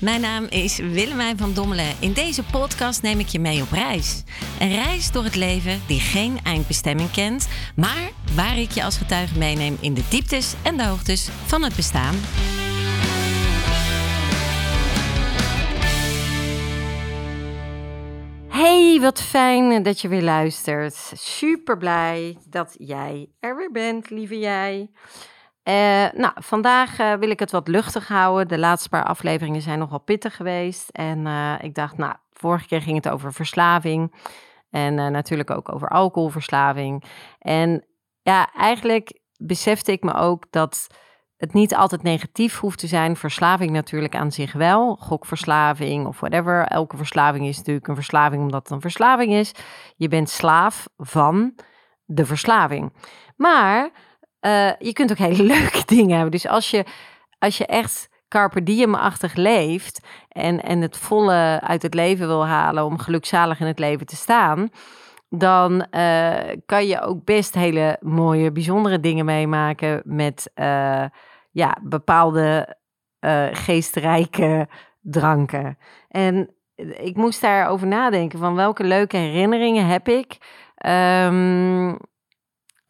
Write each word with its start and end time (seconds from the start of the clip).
Mijn 0.00 0.20
naam 0.20 0.44
is 0.44 0.78
Willemijn 0.78 1.38
van 1.38 1.54
Dommelen. 1.54 1.94
In 2.00 2.12
deze 2.12 2.42
podcast 2.42 3.02
neem 3.02 3.18
ik 3.18 3.28
je 3.28 3.38
mee 3.38 3.62
op 3.62 3.70
reis. 3.70 4.22
Een 4.60 4.74
reis 4.74 5.12
door 5.12 5.24
het 5.24 5.34
leven 5.34 5.80
die 5.86 6.00
geen 6.00 6.38
eindbestemming 6.42 7.10
kent, 7.10 7.48
maar 7.76 8.10
waar 8.34 8.58
ik 8.58 8.70
je 8.70 8.84
als 8.84 8.96
getuige 8.96 9.38
meeneem 9.38 9.76
in 9.80 9.94
de 9.94 10.02
dieptes 10.08 10.54
en 10.62 10.76
de 10.76 10.84
hoogtes 10.84 11.28
van 11.46 11.62
het 11.62 11.76
bestaan. 11.76 12.14
Hey, 18.48 18.98
wat 19.00 19.22
fijn 19.22 19.82
dat 19.82 20.00
je 20.00 20.08
weer 20.08 20.22
luistert. 20.22 21.12
Super 21.14 21.76
blij 21.76 22.36
dat 22.48 22.74
jij 22.78 23.28
er 23.40 23.56
weer 23.56 23.72
bent, 23.72 24.10
lieve 24.10 24.38
jij. 24.38 24.90
Uh, 25.64 25.74
nou, 26.20 26.32
vandaag 26.34 26.98
uh, 26.98 27.14
wil 27.14 27.30
ik 27.30 27.38
het 27.40 27.50
wat 27.50 27.68
luchtig 27.68 28.08
houden. 28.08 28.48
De 28.48 28.58
laatste 28.58 28.88
paar 28.88 29.04
afleveringen 29.04 29.62
zijn 29.62 29.78
nogal 29.78 30.00
pittig 30.00 30.36
geweest. 30.36 30.88
En 30.88 31.26
uh, 31.26 31.54
ik 31.60 31.74
dacht, 31.74 31.96
nou, 31.96 32.14
vorige 32.32 32.66
keer 32.66 32.82
ging 32.82 32.96
het 32.96 33.12
over 33.12 33.32
verslaving. 33.32 34.14
En 34.70 34.94
natuurlijk 34.94 35.50
ook 35.50 35.72
over 35.74 35.88
alcoholverslaving. 35.88 37.04
En 37.38 37.84
ja, 38.22 38.52
eigenlijk 38.52 39.20
besefte 39.36 39.92
ik 39.92 40.02
me 40.02 40.14
ook 40.14 40.46
dat 40.50 40.86
het 41.40 41.52
niet 41.52 41.74
altijd 41.74 42.02
negatief 42.02 42.58
hoeft 42.58 42.78
te 42.78 42.86
zijn. 42.86 43.16
Verslaving 43.16 43.70
natuurlijk 43.70 44.14
aan 44.14 44.32
zich 44.32 44.52
wel. 44.52 44.96
Gokverslaving 44.96 46.06
of 46.06 46.20
whatever. 46.20 46.66
Elke 46.66 46.96
verslaving 46.96 47.46
is 47.46 47.56
natuurlijk 47.56 47.88
een 47.88 47.94
verslaving 47.94 48.42
omdat 48.42 48.62
het 48.62 48.70
een 48.70 48.80
verslaving 48.80 49.32
is. 49.32 49.52
Je 49.96 50.08
bent 50.08 50.28
slaaf 50.30 50.88
van 50.96 51.54
de 52.04 52.26
verslaving. 52.26 52.92
Maar 53.36 53.90
uh, 54.40 54.70
je 54.78 54.92
kunt 54.92 55.10
ook 55.10 55.18
hele 55.18 55.42
leuke 55.54 55.82
dingen 55.86 56.14
hebben. 56.14 56.30
Dus 56.30 56.46
als 56.46 56.70
je, 56.70 56.84
als 57.38 57.58
je 57.58 57.66
echt 57.66 58.08
carpe 58.28 58.62
diem-achtig 58.62 59.34
leeft 59.34 60.06
en, 60.28 60.62
en 60.62 60.80
het 60.80 60.96
volle 60.96 61.60
uit 61.62 61.82
het 61.82 61.94
leven 61.94 62.26
wil 62.26 62.46
halen 62.46 62.84
om 62.84 62.98
gelukzalig 62.98 63.60
in 63.60 63.66
het 63.66 63.78
leven 63.78 64.06
te 64.06 64.16
staan, 64.16 64.68
dan 65.28 65.86
uh, 65.90 66.34
kan 66.66 66.86
je 66.86 67.00
ook 67.00 67.24
best 67.24 67.54
hele 67.54 67.96
mooie, 68.00 68.52
bijzondere 68.52 69.00
dingen 69.00 69.24
meemaken 69.24 70.02
met 70.04 70.50
uh, 70.54 71.04
ja, 71.50 71.76
bepaalde 71.82 72.78
geestrijke 73.52 74.68
dranken. 75.00 75.78
En 76.08 76.54
ik 77.00 77.16
moest 77.16 77.40
daarover 77.40 77.86
nadenken 77.86 78.38
van 78.38 78.54
welke 78.54 78.84
leuke 78.84 79.16
herinneringen 79.16 79.86
heb 79.86 80.08
ik. 80.08 80.38
Um, 80.86 81.98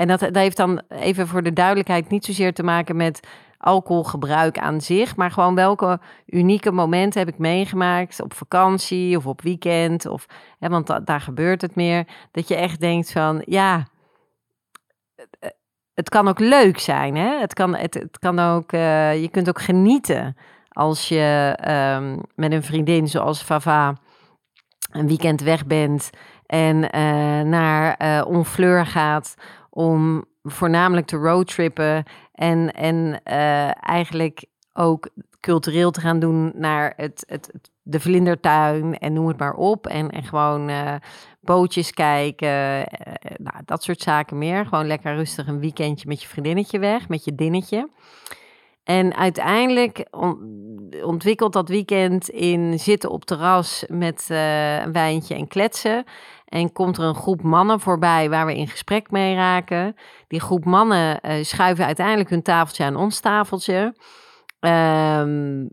en 0.01 0.09
dat, 0.09 0.21
dat 0.21 0.35
heeft 0.35 0.57
dan 0.57 0.83
even 0.89 1.29
voor 1.29 1.43
de 1.43 1.53
duidelijkheid 1.53 2.09
niet 2.09 2.25
zozeer 2.25 2.55
te 2.55 2.63
maken 2.63 2.97
met 2.97 3.21
alcoholgebruik 3.59 4.59
aan 4.59 4.81
zich, 4.81 5.17
maar 5.17 5.31
gewoon 5.31 5.55
welke 5.55 6.01
unieke 6.27 6.71
momenten 6.71 7.21
heb 7.21 7.29
ik 7.29 7.39
meegemaakt 7.39 8.23
op 8.23 8.35
vakantie 8.35 9.17
of 9.17 9.27
op 9.27 9.43
weekend, 9.43 10.07
of, 10.07 10.27
hè, 10.59 10.69
want 10.69 11.07
daar 11.07 11.21
gebeurt 11.21 11.61
het 11.61 11.75
meer, 11.75 12.07
dat 12.31 12.49
je 12.49 12.55
echt 12.55 12.81
denkt 12.81 13.13
van, 13.13 13.43
ja, 13.45 13.87
het 15.95 16.09
kan 16.09 16.29
ook 16.29 16.39
leuk 16.39 16.79
zijn, 16.79 17.17
hè? 17.17 17.39
Het 17.41 17.55
kan, 17.55 17.77
het, 17.77 17.95
het 17.95 18.19
kan 18.19 18.39
ook, 18.39 18.73
uh, 18.73 19.21
je 19.23 19.29
kunt 19.29 19.49
ook 19.49 19.61
genieten 19.61 20.37
als 20.69 21.09
je 21.09 21.59
um, 21.99 22.21
met 22.35 22.53
een 22.53 22.63
vriendin 22.63 23.09
zoals 23.09 23.43
Vava 23.43 23.97
een 24.91 25.07
weekend 25.07 25.41
weg 25.41 25.67
bent 25.67 26.11
en 26.51 26.77
uh, 26.77 26.91
naar 27.41 27.97
uh, 28.03 28.27
Onfleur 28.27 28.87
gaat 28.87 29.35
om 29.71 30.25
voornamelijk 30.43 31.07
te 31.07 31.17
roadtrippen 31.17 32.05
en, 32.33 32.75
en 32.75 33.21
uh, 33.25 33.89
eigenlijk 33.89 34.45
ook 34.73 35.09
cultureel 35.41 35.91
te 35.91 36.01
gaan 36.01 36.19
doen 36.19 36.53
naar 36.55 36.93
het, 36.97 37.25
het, 37.27 37.51
de 37.83 38.01
vlindertuin 38.01 38.99
en 38.99 39.13
noem 39.13 39.29
het 39.29 39.39
maar 39.39 39.55
op. 39.55 39.87
En, 39.87 40.11
en 40.11 40.25
gewoon 40.25 40.71
bootjes 41.41 41.91
kijken, 41.91 42.87
nou, 43.37 43.57
dat 43.65 43.83
soort 43.83 44.01
zaken 44.01 44.39
meer. 44.39 44.67
Gewoon 44.67 44.87
lekker 44.87 45.15
rustig 45.15 45.47
een 45.47 45.61
weekendje 45.61 46.09
met 46.09 46.23
je 46.23 46.29
vriendinnetje 46.29 46.79
weg, 46.79 47.09
met 47.09 47.25
je 47.25 47.35
dinnetje. 47.35 47.89
En 48.85 49.15
uiteindelijk 49.15 50.07
ontwikkelt 51.03 51.53
dat 51.53 51.69
weekend 51.69 52.29
in 52.29 52.79
zitten 52.79 53.11
op 53.11 53.25
terras 53.25 53.85
met 53.89 54.29
uh, 54.31 54.81
een 54.81 54.93
wijntje 54.93 55.35
en 55.35 55.49
kletsen. 55.49 56.05
En 56.45 56.73
komt 56.73 56.97
er 56.97 57.05
een 57.05 57.15
groep 57.15 57.43
mannen 57.43 57.81
voorbij 57.81 58.31
waar 58.31 58.47
we 58.47 58.57
in 58.57 58.69
gesprek 58.69 59.11
mee 59.11 59.35
raken. 59.35 59.97
Die 60.29 60.41
groep 60.41 60.65
mannen 60.65 61.19
uh, 61.23 61.45
schuiven 61.45 61.85
uiteindelijk 61.85 62.31
hun 62.31 62.43
tafeltje 62.43 62.85
aan 62.85 62.97
ons 62.97 63.21
tafeltje. 63.21 63.95
Um, 64.61 65.69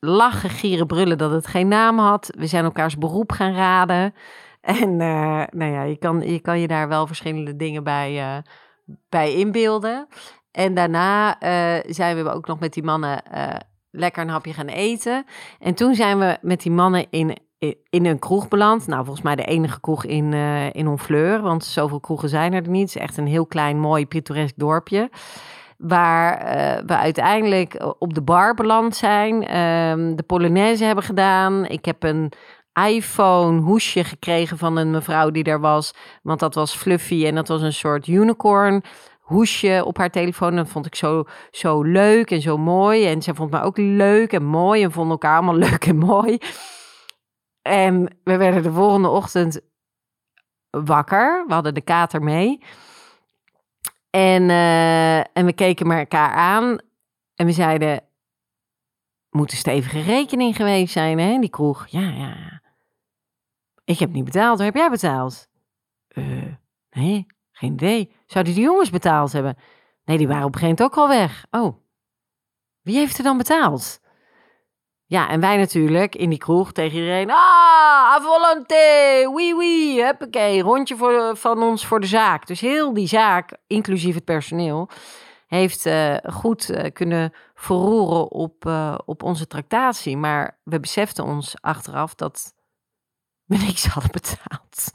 lachen, 0.00 0.50
gieren, 0.50 0.86
brullen 0.86 1.18
dat 1.18 1.30
het 1.30 1.46
geen 1.46 1.68
naam 1.68 1.98
had. 1.98 2.34
We 2.38 2.46
zijn 2.46 2.64
elkaars 2.64 2.98
beroep 2.98 3.32
gaan 3.32 3.54
raden. 3.54 4.14
En 4.60 4.88
uh, 4.88 5.42
nou 5.50 5.72
ja, 5.72 5.82
je 5.82 5.96
kan, 5.98 6.20
je 6.20 6.40
kan 6.40 6.60
je 6.60 6.68
daar 6.68 6.88
wel 6.88 7.06
verschillende 7.06 7.56
dingen 7.56 7.84
bij, 7.84 8.42
bij 9.08 9.34
inbeelden. 9.34 10.06
En 10.50 10.74
daarna 10.74 11.36
zijn 11.86 12.22
we 12.22 12.30
ook 12.30 12.46
nog 12.46 12.58
met 12.58 12.72
die 12.72 12.82
mannen 12.82 13.22
lekker 13.90 14.22
een 14.22 14.28
hapje 14.28 14.52
gaan 14.52 14.66
eten. 14.66 15.24
En 15.58 15.74
toen 15.74 15.94
zijn 15.94 16.18
we 16.18 16.38
met 16.42 16.62
die 16.62 16.72
mannen 16.72 17.06
in 17.10 17.36
in 17.90 18.06
een 18.06 18.18
kroeg 18.18 18.48
beland. 18.48 18.86
Nou, 18.86 19.04
volgens 19.04 19.24
mij 19.24 19.36
de 19.36 19.44
enige 19.44 19.80
kroeg 19.80 20.04
in, 20.04 20.32
uh, 20.32 20.74
in 20.74 20.86
Honfleur, 20.86 21.40
want 21.40 21.64
zoveel 21.64 22.00
kroegen 22.00 22.28
zijn 22.28 22.52
er 22.52 22.68
niet. 22.68 22.92
Het 22.92 22.96
is 22.96 23.02
echt 23.02 23.16
een 23.16 23.26
heel 23.26 23.46
klein, 23.46 23.78
mooi, 23.78 24.06
pittoresk 24.06 24.54
dorpje. 24.56 25.10
Waar 25.78 26.42
uh, 26.42 26.82
we 26.86 26.96
uiteindelijk 26.96 27.94
op 27.98 28.14
de 28.14 28.22
bar 28.22 28.54
beland 28.54 28.96
zijn. 28.96 29.34
Um, 29.56 30.16
de 30.16 30.22
Polonaise 30.22 30.84
hebben 30.84 31.04
gedaan. 31.04 31.66
Ik 31.66 31.84
heb 31.84 32.02
een 32.02 32.32
iPhone 32.88 33.60
hoesje 33.60 34.04
gekregen 34.04 34.58
van 34.58 34.76
een 34.76 34.90
mevrouw 34.90 35.30
die 35.30 35.42
daar 35.42 35.60
was. 35.60 35.94
Want 36.22 36.40
dat 36.40 36.54
was 36.54 36.76
fluffy 36.76 37.26
en 37.26 37.34
dat 37.34 37.48
was 37.48 37.62
een 37.62 37.72
soort 37.72 38.06
unicorn 38.06 38.82
hoesje 39.28 39.82
op 39.84 39.98
haar 39.98 40.10
telefoon. 40.10 40.56
Dat 40.56 40.68
vond 40.68 40.86
ik 40.86 40.94
zo, 40.94 41.24
zo 41.50 41.82
leuk 41.82 42.30
en 42.30 42.40
zo 42.40 42.56
mooi. 42.56 43.06
En 43.06 43.22
zij 43.22 43.34
vond 43.34 43.50
me 43.50 43.60
ook 43.60 43.76
leuk 43.76 44.32
en 44.32 44.44
mooi 44.44 44.82
en 44.82 44.92
vonden 44.92 45.12
elkaar 45.12 45.36
allemaal 45.36 45.56
leuk 45.68 45.86
en 45.86 45.96
mooi. 45.96 46.38
En 47.62 48.18
we 48.24 48.36
werden 48.36 48.62
de 48.62 48.72
volgende 48.72 49.08
ochtend 49.08 49.60
wakker. 50.70 51.44
We 51.46 51.54
hadden 51.54 51.74
de 51.74 51.80
kater 51.80 52.22
mee. 52.22 52.62
En, 54.10 54.42
uh, 54.42 55.18
en 55.18 55.44
we 55.44 55.52
keken 55.52 55.90
elkaar 55.90 56.32
aan. 56.32 56.78
En 57.34 57.46
we 57.46 57.52
zeiden, 57.52 58.04
moet 59.30 59.52
een 59.52 59.56
stevige 59.56 60.00
rekening 60.00 60.56
geweest 60.56 60.92
zijn, 60.92 61.18
hè, 61.18 61.38
die 61.38 61.50
kroeg. 61.50 61.86
Ja, 61.86 62.08
ja. 62.08 62.62
Ik 63.84 63.98
heb 63.98 64.12
niet 64.12 64.24
betaald. 64.24 64.58
Heb 64.58 64.74
jij 64.74 64.90
betaald? 64.90 65.48
Nee, 66.90 67.26
geen 67.58 67.72
idee. 67.72 68.12
Zouden 68.26 68.54
die 68.54 68.62
jongens 68.62 68.90
betaald 68.90 69.32
hebben? 69.32 69.56
Nee, 70.04 70.18
die 70.18 70.28
waren 70.28 70.44
op 70.44 70.54
een 70.54 70.60
gegeven 70.60 70.84
moment 70.84 70.98
ook 70.98 71.04
al 71.04 71.18
weg. 71.18 71.46
Oh, 71.50 71.76
wie 72.82 72.96
heeft 72.96 73.18
er 73.18 73.24
dan 73.24 73.36
betaald? 73.36 74.00
Ja, 75.06 75.28
en 75.28 75.40
wij 75.40 75.56
natuurlijk 75.56 76.14
in 76.14 76.28
die 76.30 76.38
kroeg 76.38 76.72
tegen 76.72 76.98
iedereen. 76.98 77.30
Ah, 77.30 78.14
à 78.14 78.20
volonté, 78.20 79.26
oui, 79.26 79.54
oui, 79.54 80.02
huppakee, 80.02 80.62
rondje 80.62 80.96
voor, 80.96 81.36
van 81.36 81.62
ons 81.62 81.86
voor 81.86 82.00
de 82.00 82.06
zaak. 82.06 82.46
Dus 82.46 82.60
heel 82.60 82.94
die 82.94 83.06
zaak, 83.06 83.56
inclusief 83.66 84.14
het 84.14 84.24
personeel, 84.24 84.88
heeft 85.46 85.86
uh, 85.86 86.16
goed 86.16 86.70
uh, 86.70 86.84
kunnen 86.92 87.32
verroeren 87.54 88.30
op, 88.30 88.64
uh, 88.64 88.94
op 89.04 89.22
onze 89.22 89.46
tractatie. 89.46 90.16
Maar 90.16 90.58
we 90.64 90.80
beseften 90.80 91.24
ons 91.24 91.54
achteraf 91.60 92.14
dat 92.14 92.54
we 93.44 93.56
niks 93.66 93.86
hadden 93.86 94.12
betaald. 94.12 94.90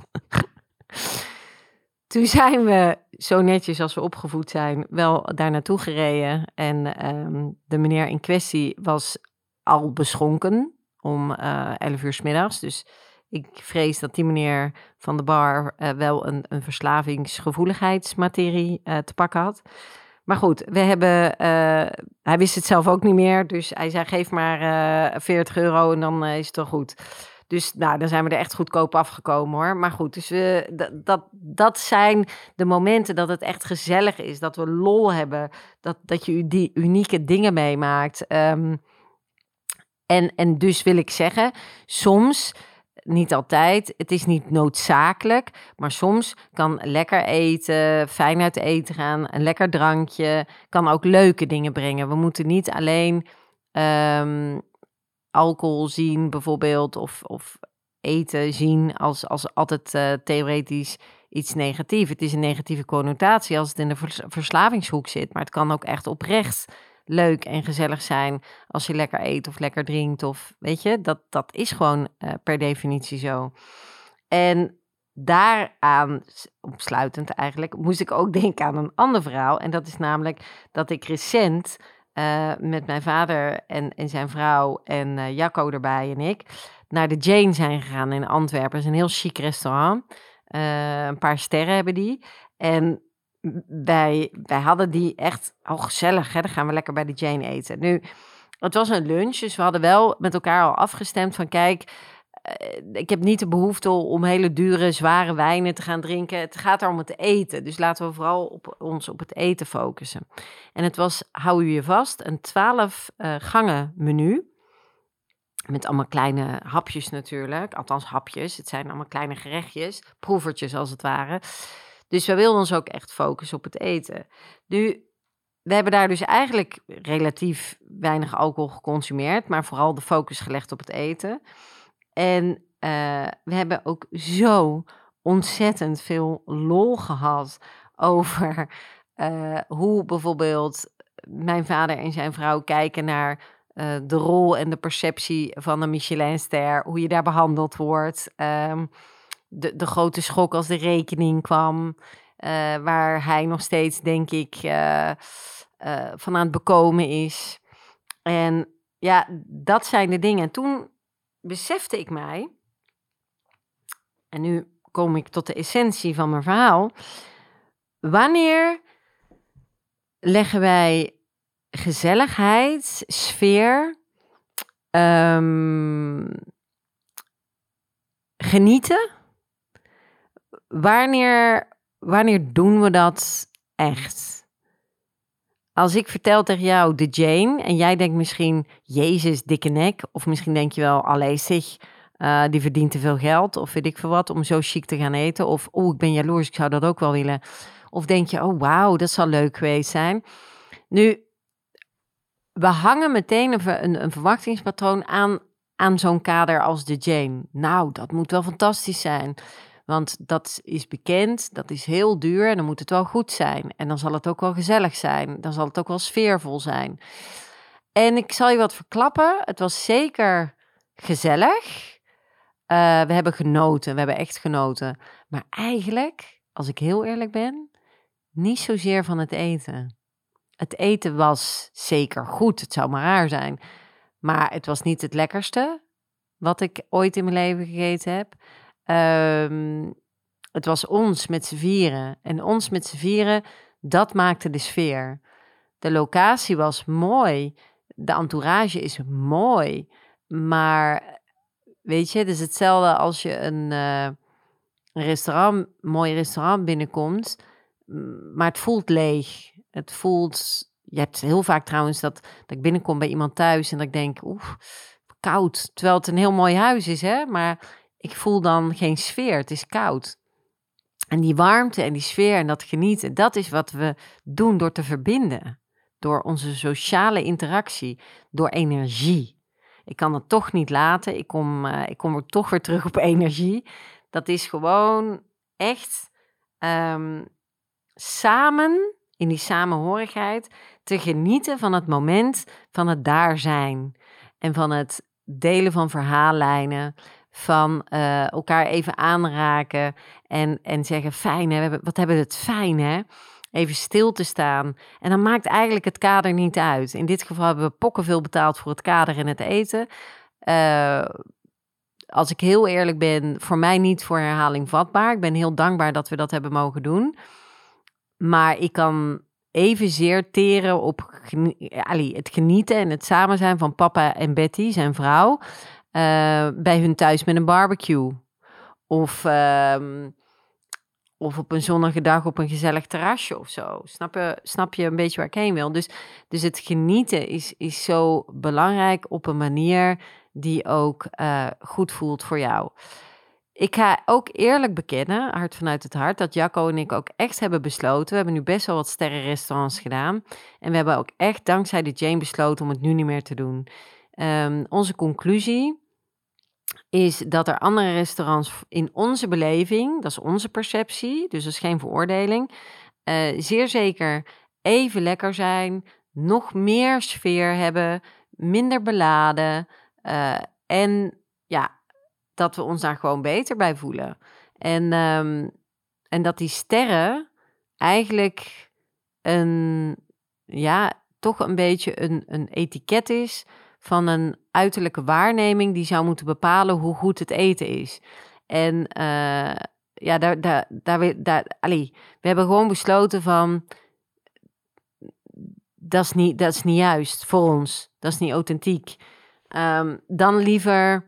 Toen 2.13 2.25
zijn 2.25 2.65
we, 2.65 2.97
zo 3.11 3.41
netjes 3.41 3.81
als 3.81 3.93
we 3.93 4.01
opgevoed 4.01 4.49
zijn, 4.49 4.85
wel 4.89 5.29
daar 5.35 5.51
naartoe 5.51 5.77
gereden. 5.77 6.51
En 6.55 7.07
um, 7.07 7.59
de 7.65 7.77
meneer 7.77 8.07
in 8.07 8.19
kwestie 8.19 8.77
was 8.81 9.17
al 9.63 9.91
beschonken 9.91 10.73
om 11.01 11.31
uh, 11.31 11.71
eh, 11.71 11.75
11 11.77 12.03
uur 12.03 12.13
s 12.13 12.21
middags. 12.21 12.59
Dus 12.59 12.85
ik 13.29 13.47
vrees 13.53 13.99
dat 13.99 14.15
die 14.15 14.25
meneer 14.25 14.71
van 14.97 15.17
de 15.17 15.23
bar 15.23 15.73
uh, 15.77 15.89
wel 15.89 16.27
een, 16.27 16.45
een 16.47 16.61
verslavingsgevoeligheidsmaterie 16.61 18.81
uh, 18.83 18.97
te 18.97 19.13
pakken 19.13 19.41
had. 19.41 19.61
Maar 20.23 20.37
goed, 20.37 20.63
we 20.65 20.79
hebben, 20.79 21.35
hij 22.21 22.37
wist 22.37 22.55
het 22.55 22.65
zelf 22.65 22.87
ook 22.87 23.03
niet 23.03 23.13
meer. 23.13 23.47
Dus 23.47 23.71
hij 23.73 23.89
zei: 23.89 24.05
geef 24.05 24.31
maar 24.31 25.21
40 25.21 25.57
euro 25.57 25.91
en 25.91 25.99
dan 25.99 26.25
is 26.25 26.47
het 26.47 26.55
wel 26.55 26.65
goed. 26.65 26.95
Dus 27.47 27.73
nou, 27.73 27.97
dan 27.97 28.07
zijn 28.07 28.23
we 28.23 28.29
er 28.29 28.37
echt 28.37 28.55
goedkoop 28.55 28.95
afgekomen 28.95 29.59
hoor. 29.59 29.77
Maar 29.77 29.91
goed, 29.91 30.13
dus 30.13 30.29
we, 30.29 30.71
dat, 31.03 31.27
dat 31.31 31.79
zijn 31.79 32.27
de 32.55 32.65
momenten 32.65 33.15
dat 33.15 33.27
het 33.27 33.41
echt 33.41 33.63
gezellig 33.63 34.17
is. 34.17 34.39
Dat 34.39 34.55
we 34.55 34.67
lol 34.67 35.13
hebben. 35.13 35.49
Dat, 35.81 35.97
dat 36.01 36.25
je 36.25 36.47
die 36.47 36.71
unieke 36.73 37.23
dingen 37.23 37.53
meemaakt. 37.53 38.25
Um, 38.31 38.81
en, 40.05 40.35
en 40.35 40.57
dus 40.57 40.83
wil 40.83 40.97
ik 40.97 41.09
zeggen, 41.09 41.51
soms, 41.85 42.51
niet 43.03 43.33
altijd, 43.33 43.93
het 43.97 44.11
is 44.11 44.25
niet 44.25 44.51
noodzakelijk, 44.51 45.49
maar 45.75 45.91
soms 45.91 46.33
kan 46.53 46.79
lekker 46.83 47.23
eten, 47.23 48.07
fijn 48.09 48.41
uit 48.41 48.57
eten 48.57 48.95
gaan, 48.95 49.27
een 49.29 49.43
lekker 49.43 49.69
drankje, 49.69 50.47
kan 50.69 50.87
ook 50.87 51.03
leuke 51.03 51.45
dingen 51.45 51.73
brengen. 51.73 52.09
We 52.09 52.15
moeten 52.15 52.47
niet 52.47 52.69
alleen 52.71 53.27
um, 53.71 54.61
alcohol 55.33 55.87
zien 55.87 56.29
bijvoorbeeld 56.29 56.95
of, 56.95 57.23
of 57.23 57.57
eten 58.01 58.53
zien 58.53 58.95
als, 58.95 59.27
als 59.27 59.55
altijd 59.55 59.93
uh, 59.93 60.13
theoretisch 60.23 60.97
iets 61.29 61.53
negatiefs. 61.53 62.09
Het 62.09 62.21
is 62.21 62.33
een 62.33 62.39
negatieve 62.39 62.85
connotatie 62.85 63.59
als 63.59 63.69
het 63.69 63.79
in 63.79 63.89
de 63.89 63.95
verslavingshoek 64.27 65.07
zit, 65.07 65.33
maar 65.33 65.43
het 65.43 65.51
kan 65.51 65.71
ook 65.71 65.83
echt 65.83 66.07
oprecht 66.07 66.65
leuk 67.05 67.45
en 67.45 67.63
gezellig 67.63 68.01
zijn 68.01 68.41
als 68.67 68.87
je 68.87 68.93
lekker 68.93 69.25
eet 69.25 69.47
of 69.47 69.59
lekker 69.59 69.85
drinkt 69.85 70.23
of 70.23 70.53
weet 70.59 70.81
je, 70.81 71.01
dat, 71.01 71.19
dat 71.29 71.53
is 71.55 71.71
gewoon 71.71 72.07
uh, 72.19 72.33
per 72.43 72.57
definitie 72.57 73.17
zo. 73.17 73.51
En 74.27 74.77
daaraan, 75.13 76.23
opsluitend 76.61 77.29
eigenlijk, 77.29 77.77
moest 77.77 77.99
ik 77.99 78.11
ook 78.11 78.33
denken 78.41 78.65
aan 78.65 78.77
een 78.77 78.91
ander 78.95 79.21
verhaal. 79.21 79.59
En 79.59 79.71
dat 79.71 79.87
is 79.87 79.97
namelijk 79.97 80.67
dat 80.71 80.89
ik 80.89 81.03
recent 81.03 81.77
uh, 82.13 82.51
met 82.59 82.85
mijn 82.85 83.01
vader 83.01 83.59
en, 83.67 83.89
en 83.89 84.09
zijn 84.09 84.29
vrouw 84.29 84.81
en 84.83 85.17
uh, 85.17 85.37
Jacco 85.37 85.69
erbij 85.69 86.11
en 86.11 86.19
ik 86.19 86.45
naar 86.93 87.07
de 87.07 87.17
Jane 87.17 87.53
zijn 87.53 87.81
gegaan 87.81 88.11
in 88.11 88.27
Antwerpen. 88.27 88.69
Dat 88.69 88.79
is 88.79 88.85
een 88.85 88.93
heel 88.93 89.07
chic 89.07 89.37
restaurant. 89.37 90.03
Uh, 90.47 91.05
een 91.05 91.17
paar 91.17 91.37
sterren 91.37 91.75
hebben 91.75 91.93
die. 91.93 92.25
En 92.57 93.01
wij, 93.67 94.33
wij 94.43 94.59
hadden 94.59 94.89
die 94.91 95.15
echt, 95.15 95.53
al 95.63 95.75
oh, 95.75 95.83
gezellig 95.83 96.33
hè, 96.33 96.41
dan 96.41 96.51
gaan 96.51 96.67
we 96.67 96.73
lekker 96.73 96.93
bij 96.93 97.05
de 97.05 97.13
Jane 97.13 97.47
eten. 97.47 97.79
Nu, 97.79 98.01
het 98.59 98.73
was 98.73 98.89
een 98.89 99.05
lunch, 99.05 99.37
dus 99.37 99.55
we 99.55 99.61
hadden 99.61 99.81
wel 99.81 100.15
met 100.19 100.33
elkaar 100.33 100.63
al 100.63 100.75
afgestemd 100.75 101.35
van 101.35 101.47
kijk, 101.47 101.83
eh, 101.83 101.93
ik 102.93 103.09
heb 103.09 103.19
niet 103.19 103.39
de 103.39 103.47
behoefte 103.47 103.89
om 103.89 104.23
hele 104.23 104.53
dure, 104.53 104.91
zware 104.91 105.33
wijnen 105.33 105.73
te 105.73 105.81
gaan 105.81 106.01
drinken. 106.01 106.39
Het 106.39 106.57
gaat 106.57 106.81
er 106.81 106.89
om 106.89 106.97
het 106.97 107.19
eten. 107.19 107.63
Dus 107.63 107.77
laten 107.77 108.07
we 108.07 108.13
vooral 108.13 108.45
op 108.45 108.75
ons 108.77 109.09
op 109.09 109.19
het 109.19 109.35
eten 109.35 109.65
focussen. 109.65 110.27
En 110.73 110.83
het 110.83 110.95
was, 110.95 111.23
hou 111.31 111.63
u 111.63 111.71
je 111.71 111.83
vast, 111.83 112.25
een 112.25 112.41
12 112.41 113.11
uh, 113.17 113.35
gangen 113.39 113.93
menu. 113.95 114.47
Met 115.67 115.85
allemaal 115.85 116.07
kleine 116.07 116.59
hapjes 116.63 117.09
natuurlijk. 117.09 117.73
Althans 117.73 118.05
hapjes. 118.05 118.57
Het 118.57 118.67
zijn 118.67 118.87
allemaal 118.87 119.05
kleine 119.05 119.35
gerechtjes. 119.35 120.03
Proevertjes 120.19 120.75
als 120.75 120.89
het 120.89 121.01
ware. 121.01 121.41
Dus 122.07 122.25
we 122.25 122.35
wilden 122.35 122.59
ons 122.59 122.73
ook 122.73 122.87
echt 122.87 123.13
focussen 123.13 123.57
op 123.57 123.63
het 123.63 123.79
eten. 123.79 124.27
Nu, 124.67 125.07
we 125.61 125.73
hebben 125.73 125.91
daar 125.91 126.07
dus 126.07 126.21
eigenlijk 126.21 126.79
relatief 126.87 127.77
weinig 127.99 128.35
alcohol 128.35 128.69
geconsumeerd. 128.69 129.47
Maar 129.47 129.65
vooral 129.65 129.93
de 129.93 130.01
focus 130.01 130.39
gelegd 130.39 130.71
op 130.71 130.79
het 130.79 130.89
eten. 130.89 131.41
En 132.13 132.45
uh, 132.79 133.27
we 133.43 133.53
hebben 133.55 133.81
ook 133.83 134.05
zo 134.11 134.83
ontzettend 135.21 136.01
veel 136.01 136.41
lol 136.45 136.95
gehad 136.95 137.57
over 137.95 138.69
uh, 139.15 139.59
hoe 139.67 140.05
bijvoorbeeld 140.05 140.91
mijn 141.27 141.65
vader 141.65 141.97
en 141.97 142.11
zijn 142.11 142.33
vrouw 142.33 142.61
kijken 142.61 143.05
naar 143.05 143.39
uh, 143.73 143.95
de 144.03 144.15
rol 144.15 144.57
en 144.57 144.69
de 144.69 144.75
perceptie 144.75 145.51
van 145.59 145.81
een 145.81 145.89
Michelinster, 145.89 146.83
hoe 146.83 147.01
je 147.01 147.07
daar 147.07 147.23
behandeld 147.23 147.75
wordt. 147.75 148.33
Um, 148.35 148.89
de, 149.47 149.75
de 149.75 149.85
grote 149.85 150.21
schok 150.21 150.53
als 150.53 150.67
de 150.67 150.75
rekening 150.75 151.41
kwam, 151.41 151.97
waar 152.83 153.25
hij 153.25 153.45
nog 153.45 153.61
steeds, 153.61 154.01
denk 154.01 154.31
ik, 154.31 154.55
van 156.15 156.35
aan 156.35 156.43
het 156.43 156.51
bekomen 156.51 157.07
is. 157.07 157.59
En 158.21 158.67
ja, 158.99 159.27
dat 159.45 159.85
zijn 159.85 160.09
de 160.09 160.19
dingen. 160.19 160.43
En 160.43 160.51
toen 160.51 160.87
besefte 161.43 161.99
ik 161.99 162.09
mij, 162.09 162.49
en 164.29 164.41
nu 164.41 164.77
kom 164.91 165.15
ik 165.15 165.27
tot 165.27 165.45
de 165.45 165.53
essentie 165.53 166.15
van 166.15 166.29
mijn 166.29 166.43
verhaal. 166.43 166.91
Wanneer 167.99 168.81
leggen 170.19 170.59
wij 170.59 171.15
gezelligheid, 171.69 173.03
sfeer, 173.07 173.95
um, 174.89 176.29
genieten? 178.37 179.09
Wanneer, 180.67 181.67
wanneer 181.99 182.53
doen 182.53 182.81
we 182.81 182.89
dat 182.89 183.49
echt? 183.75 184.42
Als 185.73 185.95
ik 185.95 186.07
vertel 186.07 186.43
tegen 186.43 186.63
jou 186.63 186.95
de 186.95 187.07
Jane 187.09 187.61
en 187.61 187.75
jij 187.75 187.95
denkt 187.95 188.15
misschien, 188.15 188.67
Jezus, 188.83 189.43
dikke 189.43 189.69
nek. 189.69 190.01
Of 190.11 190.25
misschien 190.25 190.53
denk 190.53 190.71
je 190.71 190.81
wel, 190.81 191.03
alleen 191.03 191.39
zich, 191.39 191.77
uh, 192.17 192.43
die 192.49 192.61
verdient 192.61 192.91
te 192.91 192.99
veel 192.99 193.17
geld. 193.17 193.57
Of 193.57 193.73
weet 193.73 193.85
ik 193.85 193.97
veel 193.97 194.09
wat, 194.09 194.29
om 194.29 194.43
zo 194.43 194.59
chic 194.61 194.85
te 194.85 194.97
gaan 194.97 195.13
eten. 195.13 195.47
Of, 195.47 195.67
oh, 195.71 195.93
ik 195.93 195.99
ben 195.99 196.13
jaloers, 196.13 196.47
ik 196.47 196.55
zou 196.55 196.69
dat 196.69 196.85
ook 196.85 196.99
wel 196.99 197.11
willen. 197.11 197.41
Of 197.89 198.05
denk 198.05 198.27
je, 198.27 198.43
oh 198.43 198.59
wauw, 198.59 198.95
dat 198.95 199.09
zal 199.09 199.27
leuk 199.27 199.57
geweest 199.57 199.89
zijn. 199.89 200.23
Nu, 200.89 201.23
we 202.53 202.67
hangen 202.67 203.11
meteen 203.11 203.53
een, 203.53 203.83
een, 203.83 204.03
een 204.03 204.11
verwachtingspatroon 204.11 205.07
aan, 205.07 205.39
aan 205.75 205.99
zo'n 205.99 206.21
kader 206.21 206.61
als 206.61 206.85
de 206.85 206.95
Jane. 206.95 207.41
Nou, 207.51 207.91
dat 207.91 208.11
moet 208.11 208.31
wel 208.31 208.43
fantastisch 208.43 209.01
zijn. 209.01 209.35
Want 209.85 210.27
dat 210.27 210.59
is 210.63 210.87
bekend, 210.87 211.53
dat 211.53 211.71
is 211.71 211.85
heel 211.85 212.19
duur 212.19 212.49
en 212.49 212.57
dan 212.57 212.65
moet 212.65 212.79
het 212.79 212.89
wel 212.89 213.03
goed 213.05 213.31
zijn. 213.31 213.73
En 213.77 213.87
dan 213.87 213.97
zal 213.97 214.13
het 214.13 214.27
ook 214.27 214.39
wel 214.39 214.53
gezellig 214.53 214.95
zijn. 214.95 215.41
Dan 215.41 215.53
zal 215.53 215.65
het 215.65 215.79
ook 215.79 215.87
wel 215.87 215.99
sfeervol 215.99 216.59
zijn. 216.59 216.99
En 217.91 218.17
ik 218.17 218.31
zal 218.31 218.49
je 218.49 218.57
wat 218.57 218.73
verklappen. 218.73 219.37
Het 219.39 219.59
was 219.59 219.83
zeker 219.83 220.55
gezellig. 220.95 221.91
Uh, 222.67 223.01
we 223.01 223.13
hebben 223.13 223.33
genoten, 223.33 223.91
we 223.91 223.97
hebben 223.97 224.17
echt 224.17 224.37
genoten. 224.37 224.99
Maar 225.27 225.43
eigenlijk, 225.49 226.41
als 226.53 226.67
ik 226.67 226.77
heel 226.77 227.05
eerlijk 227.05 227.31
ben, 227.31 227.69
niet 228.31 228.59
zozeer 228.59 229.03
van 229.03 229.17
het 229.17 229.31
eten. 229.31 229.97
Het 230.55 230.77
eten 230.79 231.15
was 231.15 231.69
zeker 231.71 232.25
goed, 232.25 232.61
het 232.61 232.73
zou 232.73 232.89
maar 232.89 233.03
raar 233.03 233.29
zijn. 233.29 233.59
Maar 234.19 234.51
het 234.51 234.65
was 234.65 234.81
niet 234.81 235.01
het 235.01 235.13
lekkerste 235.13 235.81
wat 236.37 236.61
ik 236.61 236.81
ooit 236.89 237.17
in 237.17 237.23
mijn 237.23 237.35
leven 237.35 237.65
gegeten 237.65 238.13
heb. 238.13 238.35
Um, 238.85 239.93
het 240.51 240.65
was 240.65 240.87
ons 240.87 241.27
met 241.27 241.45
z'n 241.45 241.55
vieren. 241.55 242.17
En 242.21 242.43
ons 242.43 242.69
met 242.69 242.85
z'n 242.85 242.97
vieren, 242.97 243.43
dat 243.79 244.13
maakte 244.13 244.49
de 244.49 244.57
sfeer. 244.57 245.21
De 245.79 245.91
locatie 245.91 246.57
was 246.57 246.85
mooi. 246.85 247.55
De 247.87 248.13
entourage 248.13 248.79
is 248.79 248.99
mooi. 249.07 249.89
Maar 250.27 251.21
weet 251.81 252.11
je, 252.11 252.19
het 252.19 252.27
is 252.27 252.39
hetzelfde 252.39 252.97
als 252.97 253.21
je 253.21 253.39
een, 253.39 253.71
een 253.71 254.17
restaurant, 254.93 255.67
mooi 255.81 256.13
restaurant 256.13 256.65
binnenkomt. 256.65 257.37
Maar 258.35 258.47
het 258.47 258.57
voelt 258.57 258.89
leeg. 258.89 259.51
Het 259.71 259.91
voelt. 259.91 260.71
Je 260.81 260.99
hebt 260.99 261.21
heel 261.21 261.43
vaak 261.43 261.65
trouwens 261.65 261.99
dat, 261.99 262.15
dat 262.21 262.57
ik 262.57 262.61
binnenkom 262.61 262.99
bij 262.99 263.07
iemand 263.07 263.35
thuis 263.35 263.71
en 263.71 263.77
dat 263.77 263.87
ik 263.87 263.93
denk, 263.93 264.23
oeh, 264.23 264.53
koud. 265.19 265.71
Terwijl 265.73 265.97
het 265.97 266.07
een 266.07 266.17
heel 266.17 266.31
mooi 266.31 266.55
huis 266.55 266.87
is, 266.87 267.01
hè? 267.01 267.25
Maar 267.25 267.82
ik 268.03 268.15
voel 268.15 268.41
dan 268.41 268.75
geen 268.75 268.97
sfeer. 268.97 269.37
Het 269.37 269.51
is 269.51 269.65
koud. 269.65 270.17
En 271.07 271.21
die 271.21 271.35
warmte 271.35 271.81
en 271.81 271.93
die 271.93 272.01
sfeer 272.01 272.35
en 272.35 272.47
dat 272.47 272.63
genieten, 272.63 273.13
dat 273.13 273.35
is 273.35 273.49
wat 273.49 273.71
we 273.71 273.95
doen 274.23 274.57
door 274.57 274.71
te 274.71 274.83
verbinden. 274.83 275.59
Door 275.99 276.21
onze 276.21 276.55
sociale 276.55 277.23
interactie, 277.23 277.99
door 278.31 278.49
energie. 278.49 279.37
Ik 279.85 279.95
kan 279.95 280.13
het 280.13 280.29
toch 280.29 280.51
niet 280.51 280.69
laten. 280.69 281.17
Ik 281.17 281.27
kom, 281.27 281.65
uh, 281.65 281.83
ik 281.87 281.97
kom 281.97 282.15
er 282.15 282.25
toch 282.25 282.49
weer 282.49 282.61
terug 282.61 282.85
op 282.85 282.97
energie. 283.11 283.65
Dat 284.09 284.27
is 284.27 284.45
gewoon 284.45 285.21
echt 285.57 286.11
um, 286.59 287.27
samen, 287.93 288.95
in 289.17 289.27
die 289.27 289.37
samenhorigheid, 289.37 290.47
te 290.83 290.99
genieten 290.99 291.59
van 291.59 291.73
het 291.73 291.87
moment 291.87 292.43
van 292.71 292.87
het 292.87 293.05
daar 293.05 293.37
zijn. 293.37 293.95
En 294.37 294.53
van 294.53 294.71
het 294.71 295.05
delen 295.25 295.71
van 295.71 295.89
verhaallijnen, 295.89 296.95
van 297.35 297.85
uh, 297.89 298.31
elkaar 298.31 298.65
even 298.65 298.97
aanraken 298.97 299.95
en, 300.27 300.59
en 300.61 300.85
zeggen: 300.85 301.11
fijn, 301.11 301.51
hè, 301.51 301.69
wat 301.81 301.97
hebben 301.97 302.15
we 302.15 302.21
het 302.21 302.37
fijn, 302.37 302.79
hè? 302.79 303.01
Even 303.51 303.75
stil 303.75 304.11
te 304.11 304.23
staan. 304.23 304.77
En 304.99 305.09
dan 305.09 305.21
maakt 305.21 305.45
eigenlijk 305.45 305.85
het 305.85 305.97
kader 305.97 306.33
niet 306.33 306.57
uit. 306.57 306.93
In 306.93 307.05
dit 307.05 307.23
geval 307.23 307.45
hebben 307.45 307.65
we 307.65 307.75
pokken 307.77 308.03
veel 308.03 308.21
betaald 308.21 308.59
voor 308.59 308.71
het 308.71 308.81
kader 308.81 309.17
en 309.17 309.27
het 309.27 309.39
eten. 309.39 309.87
Uh, 310.43 311.05
als 312.05 312.31
ik 312.31 312.39
heel 312.39 312.67
eerlijk 312.67 312.99
ben, 312.99 313.35
voor 313.41 313.57
mij 313.57 313.77
niet 313.77 314.03
voor 314.03 314.19
herhaling 314.19 314.69
vatbaar. 314.69 315.13
Ik 315.13 315.19
ben 315.19 315.33
heel 315.33 315.55
dankbaar 315.55 315.91
dat 315.91 316.09
we 316.09 316.15
dat 316.15 316.31
hebben 316.31 316.51
mogen 316.51 316.83
doen. 316.83 317.17
Maar 318.17 318.57
ik 318.57 318.71
kan 318.71 319.21
evenzeer 319.51 320.31
teren 320.31 320.81
op 320.81 321.21
het 322.11 322.29
genieten 322.29 322.75
en 322.75 322.89
het 322.89 323.05
samen 323.05 323.37
zijn 323.37 323.57
van 323.57 323.75
papa 323.75 324.15
en 324.15 324.33
Betty, 324.33 324.71
zijn 324.71 324.93
vrouw. 324.93 325.39
Uh, 325.93 326.47
bij 326.55 326.79
hun 326.79 326.95
thuis 326.95 327.23
met 327.23 327.35
een 327.35 327.45
barbecue. 327.45 328.11
Of, 328.87 329.23
uh, 329.23 329.75
of 331.17 331.37
op 331.37 331.51
een 331.51 331.61
zonnige 331.61 332.01
dag 332.01 332.25
op 332.25 332.37
een 332.37 332.49
gezellig 332.49 332.85
terrasje 332.85 333.39
of 333.39 333.49
zo. 333.49 333.81
Snap 333.83 334.13
je, 334.13 334.37
snap 334.43 334.73
je 334.73 334.85
een 334.85 334.95
beetje 334.95 335.17
waar 335.17 335.25
ik 335.25 335.33
heen 335.33 335.53
wil? 335.53 335.71
Dus, 335.71 335.89
dus 336.27 336.41
het 336.41 336.59
genieten 336.59 337.27
is, 337.27 337.53
is 337.57 337.83
zo 337.83 338.25
belangrijk 338.27 339.05
op 339.09 339.25
een 339.25 339.37
manier 339.37 339.99
die 340.31 340.65
ook 340.65 341.05
uh, 341.19 341.47
goed 341.59 341.91
voelt 341.91 342.23
voor 342.23 342.39
jou. 342.39 342.69
Ik 343.53 343.75
ga 343.75 344.01
ook 344.05 344.29
eerlijk 344.31 344.73
bekennen, 344.73 345.37
hart 345.37 345.55
vanuit 345.55 345.83
het 345.83 345.93
hart, 345.93 346.17
dat 346.17 346.33
Jacco 346.33 346.67
en 346.67 346.77
ik 346.77 346.91
ook 346.91 347.09
echt 347.15 347.39
hebben 347.39 347.61
besloten. 347.61 348.09
We 348.09 348.15
hebben 348.15 348.33
nu 348.33 348.41
best 348.41 348.65
wel 348.65 348.75
wat 348.75 348.87
sterrenrestaurants 348.87 349.79
gedaan. 349.79 350.23
En 350.59 350.69
we 350.69 350.75
hebben 350.75 350.97
ook 350.97 351.09
echt 351.17 351.45
dankzij 351.45 351.81
de 351.81 351.91
Jane 351.91 352.17
besloten 352.17 352.65
om 352.65 352.71
het 352.71 352.81
nu 352.81 352.93
niet 352.93 353.05
meer 353.05 353.23
te 353.23 353.35
doen. 353.35 353.67
Ehm, 354.11 354.63
onze 354.69 354.95
conclusie 354.95 355.82
is 356.93 357.17
dat 357.17 357.47
er 357.47 357.57
andere 357.57 357.93
restaurants 357.93 358.51
in 358.67 358.89
onze 358.93 359.27
beleving, 359.27 360.01
dat 360.01 360.11
is 360.11 360.19
onze 360.19 360.49
perceptie, 360.49 361.29
dus 361.29 361.43
dat 361.43 361.53
is 361.53 361.59
geen 361.59 361.79
veroordeling, 361.79 362.51
uh, 363.03 363.39
zeer 363.41 363.67
zeker 363.67 364.25
even 364.61 365.01
lekker 365.01 365.33
zijn, 365.33 365.85
nog 366.11 366.53
meer 366.53 367.01
sfeer 367.01 367.55
hebben, 367.55 368.01
minder 368.29 368.81
beladen 368.81 369.67
uh, 370.03 370.37
en 370.65 371.17
ja, 371.45 371.79
dat 372.33 372.55
we 372.55 372.61
ons 372.61 372.81
daar 372.81 372.97
gewoon 372.97 373.21
beter 373.21 373.55
bij 373.55 373.75
voelen. 373.75 374.17
En, 374.57 374.93
um, 374.93 375.51
en 376.09 376.21
dat 376.21 376.37
die 376.37 376.49
sterren 376.49 377.29
eigenlijk 377.77 378.69
een, 379.21 379.95
ja, 380.45 380.93
toch 381.19 381.39
een 381.39 381.55
beetje 381.55 382.01
een, 382.01 382.23
een 382.25 382.47
etiket 382.47 383.09
is 383.09 383.45
van 383.83 384.07
een 384.07 384.35
uiterlijke 384.51 385.03
waarneming 385.03 385.73
die 385.73 385.85
zou 385.85 386.05
moeten 386.05 386.25
bepalen 386.25 386.75
hoe 386.75 386.95
goed 386.95 387.19
het 387.19 387.31
eten 387.31 387.67
is. 387.67 388.01
En 388.45 388.75
uh, 388.75 389.55
ja, 389.93 390.17
daar, 390.17 390.41
daar, 390.41 390.65
daar, 390.69 391.23
daar, 391.23 391.45
allee, 391.59 391.93
we 392.21 392.27
hebben 392.27 392.45
gewoon 392.45 392.67
besloten 392.67 393.21
van, 393.21 393.63
dat 395.75 396.03
is 396.03 396.11
niet, 396.11 396.37
dat 396.37 396.53
is 396.53 396.63
niet 396.63 396.77
juist 396.77 397.25
voor 397.25 397.41
ons. 397.41 397.89
Dat 397.99 398.11
is 398.11 398.19
niet 398.19 398.31
authentiek. 398.31 398.95
Um, 399.55 399.99
dan 400.07 400.35
liever 400.35 401.07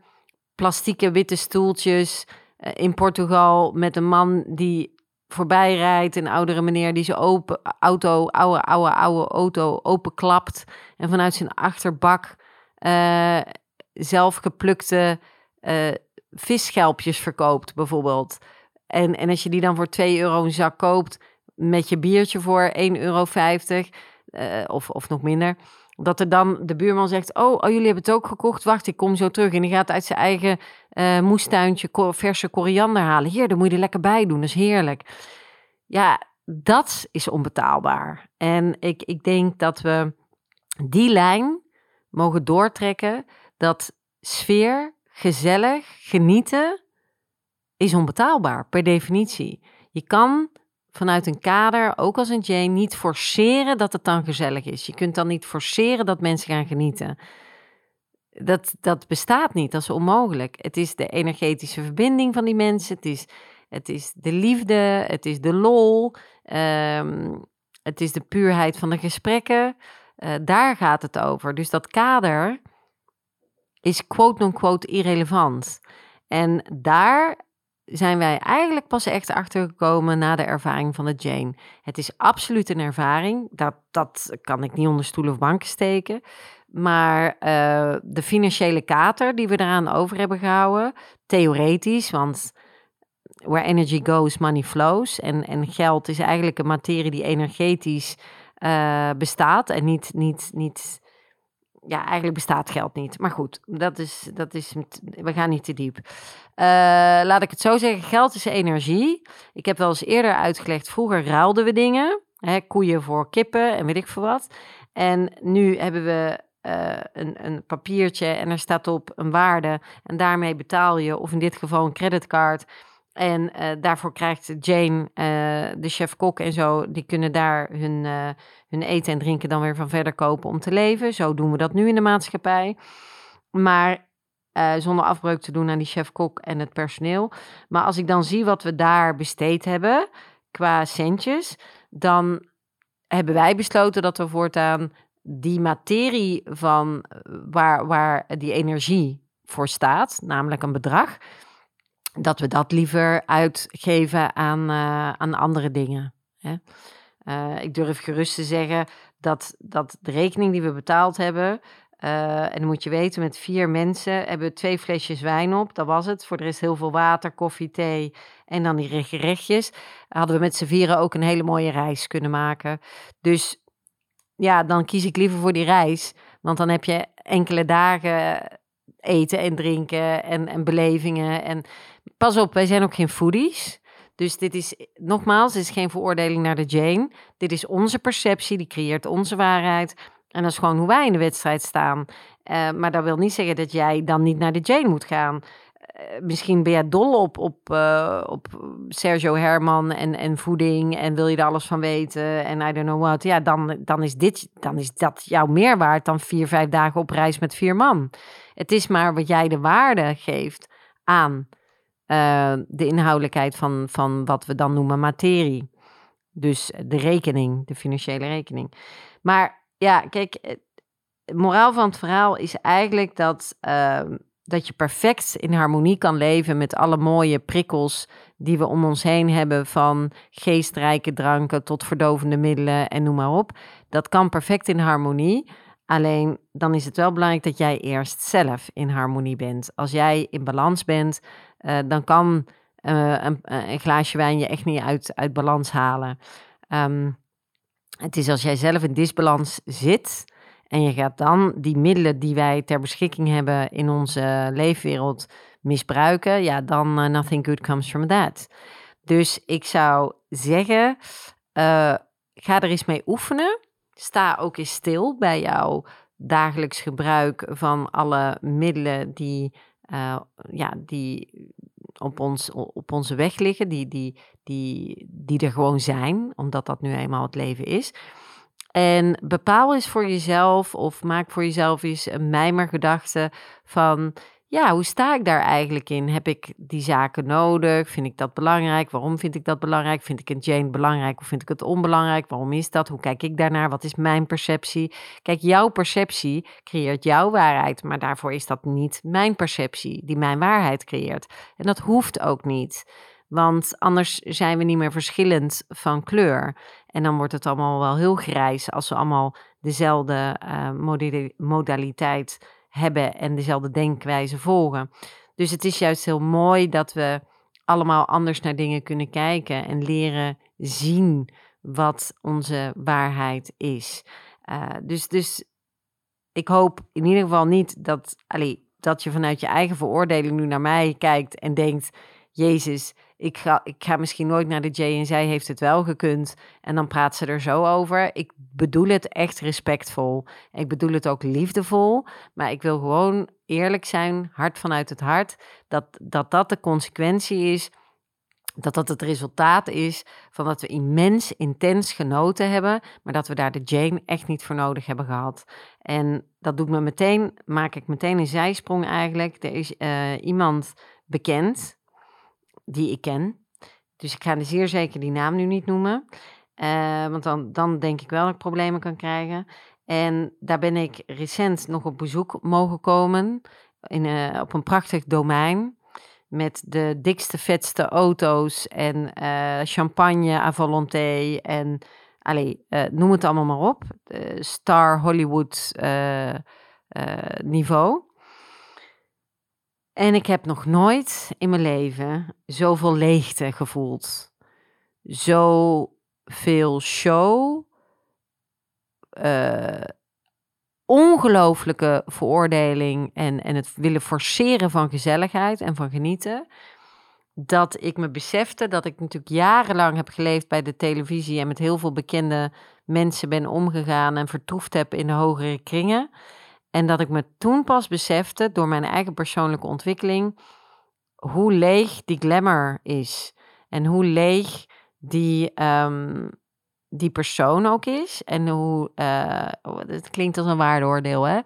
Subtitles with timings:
[0.54, 2.26] plastieke witte stoeltjes
[2.58, 4.94] uh, in Portugal met een man die
[5.28, 10.64] voorbij rijdt, een oudere meneer die zijn open auto, oude, oude, oude auto openklapt
[10.96, 12.44] en vanuit zijn achterbak
[12.80, 13.40] uh,
[13.92, 15.18] zelf geplukte
[15.60, 15.88] uh,
[16.30, 18.38] visschelpjes verkoopt, bijvoorbeeld.
[18.86, 21.20] En, en als je die dan voor 2 euro een zak koopt,
[21.54, 23.26] met je biertje voor 1,50 euro,
[24.30, 25.56] uh, of, of nog minder.
[25.96, 28.64] Dat er dan de buurman zegt: oh, oh, jullie hebben het ook gekocht.
[28.64, 29.52] Wacht, ik kom zo terug.
[29.52, 30.58] En die gaat uit zijn eigen
[31.24, 33.30] moestuintje verse koriander halen.
[33.30, 34.40] Hier, dan moet je er lekker bij doen.
[34.40, 35.02] Dat is heerlijk.
[35.86, 38.28] Ja, dat is onbetaalbaar.
[38.36, 40.12] En ik, ik denk dat we
[40.84, 41.60] die lijn
[42.16, 43.26] mogen doortrekken.
[43.56, 46.80] Dat sfeer, gezellig, genieten
[47.76, 49.60] is onbetaalbaar per definitie.
[49.90, 50.48] Je kan
[50.90, 54.86] vanuit een kader, ook als een Jane, niet forceren dat het dan gezellig is.
[54.86, 57.18] Je kunt dan niet forceren dat mensen gaan genieten.
[58.30, 60.56] Dat, dat bestaat niet, dat is onmogelijk.
[60.60, 63.26] Het is de energetische verbinding van die mensen, het is,
[63.68, 66.14] het is de liefde, het is de lol,
[66.52, 67.44] um,
[67.82, 69.76] het is de puurheid van de gesprekken.
[70.16, 71.54] Uh, daar gaat het over.
[71.54, 72.60] Dus dat kader
[73.80, 75.80] is quote-unquote irrelevant.
[76.28, 77.44] En daar
[77.84, 81.54] zijn wij eigenlijk pas echt achtergekomen na de ervaring van de Jane.
[81.82, 83.48] Het is absoluut een ervaring.
[83.50, 86.20] Dat, dat kan ik niet onder stoelen of banken steken.
[86.66, 90.92] Maar uh, de financiële kater die we eraan over hebben gehouden,
[91.26, 92.52] theoretisch, want
[93.44, 95.20] where energy goes, money flows.
[95.20, 98.16] En, en geld is eigenlijk een materie die energetisch
[98.58, 101.00] uh, bestaat en niet, niet, niet
[101.86, 103.18] ja, eigenlijk bestaat geld niet.
[103.18, 105.96] Maar goed, dat is, dat is, we gaan niet te diep.
[105.96, 106.04] Uh,
[107.24, 109.22] laat ik het zo zeggen, geld is energie.
[109.52, 112.20] Ik heb wel eens eerder uitgelegd, vroeger ruilden we dingen.
[112.36, 114.46] Hè, koeien voor kippen en weet ik veel wat.
[114.92, 119.80] En nu hebben we uh, een, een papiertje en er staat op een waarde.
[120.02, 122.64] En daarmee betaal je, of in dit geval een creditcard...
[123.16, 128.28] En uh, daarvoor krijgt Jane, uh, de chef-kok en zo, die kunnen daar hun, uh,
[128.68, 131.14] hun eten en drinken dan weer van verder kopen om te leven.
[131.14, 132.76] Zo doen we dat nu in de maatschappij.
[133.50, 134.04] Maar
[134.78, 137.32] zonder afbreuk te doen aan die chef-kok en het personeel.
[137.68, 140.08] Maar als ik dan zie wat we daar besteed hebben
[140.50, 141.56] qua centjes,
[141.90, 142.46] dan
[143.06, 144.92] hebben wij besloten dat we voortaan
[145.22, 147.04] die materie van
[147.50, 151.18] waar, waar die energie voor staat, namelijk een bedrag
[152.18, 156.14] dat we dat liever uitgeven aan, uh, aan andere dingen.
[156.38, 156.54] Hè?
[157.24, 158.86] Uh, ik durf gerust te zeggen
[159.18, 161.60] dat, dat de rekening die we betaald hebben,
[162.00, 165.74] uh, en dan moet je weten, met vier mensen hebben we twee flesjes wijn op,
[165.74, 166.26] dat was het.
[166.26, 169.72] Voor de rest heel veel water, koffie, thee en dan die gerechtjes.
[170.08, 172.80] Hadden we met z'n vieren ook een hele mooie reis kunnen maken.
[173.20, 173.62] Dus
[174.36, 178.48] ja, dan kies ik liever voor die reis, want dan heb je enkele dagen
[179.00, 181.44] eten en drinken en, en belevingen.
[181.44, 181.62] En
[182.16, 183.80] pas op, wij zijn ook geen foodies.
[184.14, 187.10] Dus dit is, nogmaals, is geen veroordeling naar de Jane.
[187.36, 189.94] Dit is onze perceptie, die creëert onze waarheid.
[190.30, 192.04] En dat is gewoon hoe wij in de wedstrijd staan.
[192.50, 195.34] Uh, maar dat wil niet zeggen dat jij dan niet naar de Jane moet gaan.
[195.34, 198.46] Uh, misschien ben jij dol op, op, uh, op
[198.88, 202.86] Sergio Herman en, en voeding en wil je er alles van weten en I don't
[202.86, 203.22] know what.
[203.22, 207.00] Ja, dan, dan, is dit, dan is dat jouw meer waard dan vier, vijf dagen
[207.00, 208.10] op reis met vier man.
[208.56, 210.68] Het is maar wat jij de waarde geeft
[211.04, 211.48] aan
[212.06, 215.70] uh, de inhoudelijkheid van, van wat we dan noemen materie.
[216.30, 218.72] Dus de rekening, de financiële rekening.
[219.22, 224.00] Maar ja, kijk, het moraal van het verhaal is eigenlijk dat, uh,
[224.44, 229.02] dat je perfect in harmonie kan leven met alle mooie prikkels die we om ons
[229.02, 233.50] heen hebben, van geestrijke dranken tot verdovende middelen en noem maar op.
[233.88, 235.50] Dat kan perfect in harmonie.
[235.86, 239.70] Alleen dan is het wel belangrijk dat jij eerst zelf in harmonie bent.
[239.74, 241.20] Als jij in balans bent,
[241.60, 242.46] uh, dan kan
[242.82, 246.18] uh, een, een, glaasje wijn je echt niet uit, uit balans halen.
[246.68, 247.16] Um,
[247.98, 250.24] het is als jij zelf in disbalans zit
[250.66, 255.26] En je gaat dan die middelen die wij ter beschikking hebben in onze leefwereld
[255.60, 258.48] misbruiken, ja, dan nothing good comes from that.
[259.04, 260.96] Dus ik zou zeggen,
[262.34, 263.58] ga er eens mee oefenen.
[263.98, 265.84] Sta ook eens stil bij jouw
[266.16, 269.54] dagelijks gebruik van alle middelen die,
[269.92, 271.30] uh, ja, die
[271.98, 276.80] op, ons, op onze weg liggen, die, die, die, die er gewoon zijn, omdat dat
[276.80, 277.94] nu eenmaal het leven is.
[278.70, 283.30] En bepaal eens voor jezelf of maak voor jezelf eens een mijmergedachte
[283.64, 284.12] van
[284.56, 286.08] ja, hoe sta ik daar eigenlijk in?
[286.08, 287.88] Heb ik die zaken nodig?
[287.88, 288.90] Vind ik dat belangrijk?
[288.90, 290.02] Waarom vind ik dat belangrijk?
[290.02, 292.28] Vind ik een Jane belangrijk of vind ik het onbelangrijk?
[292.28, 292.88] Waarom is dat?
[292.88, 293.68] Hoe kijk ik daarnaar?
[293.68, 294.92] Wat is mijn perceptie?
[295.22, 300.38] Kijk, jouw perceptie creëert jouw waarheid, maar daarvoor is dat niet mijn perceptie die mijn
[300.38, 301.26] waarheid creëert.
[301.56, 302.84] En dat hoeft ook niet.
[303.28, 306.56] Want anders zijn we niet meer verschillend van kleur.
[306.86, 310.70] En dan wordt het allemaal wel heel grijs als we allemaal dezelfde uh,
[311.36, 312.38] modaliteit
[312.76, 314.90] hebben en dezelfde denkwijze volgen.
[315.34, 317.20] Dus het is juist heel mooi dat we
[317.64, 321.28] allemaal anders naar dingen kunnen kijken en leren zien
[321.60, 324.02] wat onze waarheid is.
[324.50, 325.44] Uh, dus, dus
[326.32, 330.46] ik hoop in ieder geval niet dat, allee, dat je vanuit je eigen veroordeling nu
[330.46, 331.98] naar mij kijkt en denkt:
[332.30, 335.84] Jezus, ik ga, ik ga misschien nooit naar de J en zij heeft het wel
[335.84, 336.34] gekund.
[336.60, 338.14] En dan praat ze er zo over.
[338.14, 340.24] Ik bedoel het echt respectvol.
[340.52, 342.04] Ik bedoel het ook liefdevol.
[342.34, 345.36] Maar ik wil gewoon eerlijk zijn, hart vanuit het hart.
[345.68, 347.70] Dat dat, dat de consequentie is.
[348.54, 353.34] Dat dat het resultaat is van dat we immens intens genoten hebben, maar dat we
[353.34, 355.44] daar de Jane echt niet voor nodig hebben gehad.
[355.80, 359.44] En dat doet me meteen, maak ik meteen een zijsprong eigenlijk.
[359.44, 360.72] Er is uh, iemand
[361.06, 361.75] bekend,
[362.66, 363.46] die ik ken.
[363.96, 366.04] Dus ik ga zeer zeker die naam nu niet noemen.
[366.62, 369.46] Uh, want dan, dan denk ik wel dat ik problemen kan krijgen.
[369.84, 373.40] En daar ben ik recent nog op bezoek mogen komen.
[373.80, 375.78] In, uh, op een prachtig domein.
[376.26, 381.36] Met de dikste, vetste auto's en uh, champagne à volonté.
[381.42, 381.78] En
[382.18, 383.82] allee, noem het allemaal maar op.
[384.38, 385.72] Star Hollywood
[387.44, 388.05] niveau.
[389.96, 394.32] En ik heb nog nooit in mijn leven zoveel leegte gevoeld.
[395.02, 397.64] Zoveel show.
[399.22, 399.80] Uh,
[400.84, 406.46] ongelooflijke veroordeling en, en het willen forceren van gezelligheid en van genieten.
[407.34, 411.58] Dat ik me besefte dat ik natuurlijk jarenlang heb geleefd bij de televisie en met
[411.58, 412.52] heel veel bekende
[412.84, 416.10] mensen ben omgegaan en vertoefd heb in de hogere kringen.
[416.70, 420.38] En dat ik me toen pas besefte, door mijn eigen persoonlijke ontwikkeling,
[421.14, 423.34] hoe leeg die glamour is.
[423.68, 424.66] En hoe leeg
[424.98, 426.30] die, um,
[426.88, 428.22] die persoon ook is.
[428.24, 429.48] En hoe, uh,
[429.86, 431.40] het klinkt als een waardeoordeel, hè.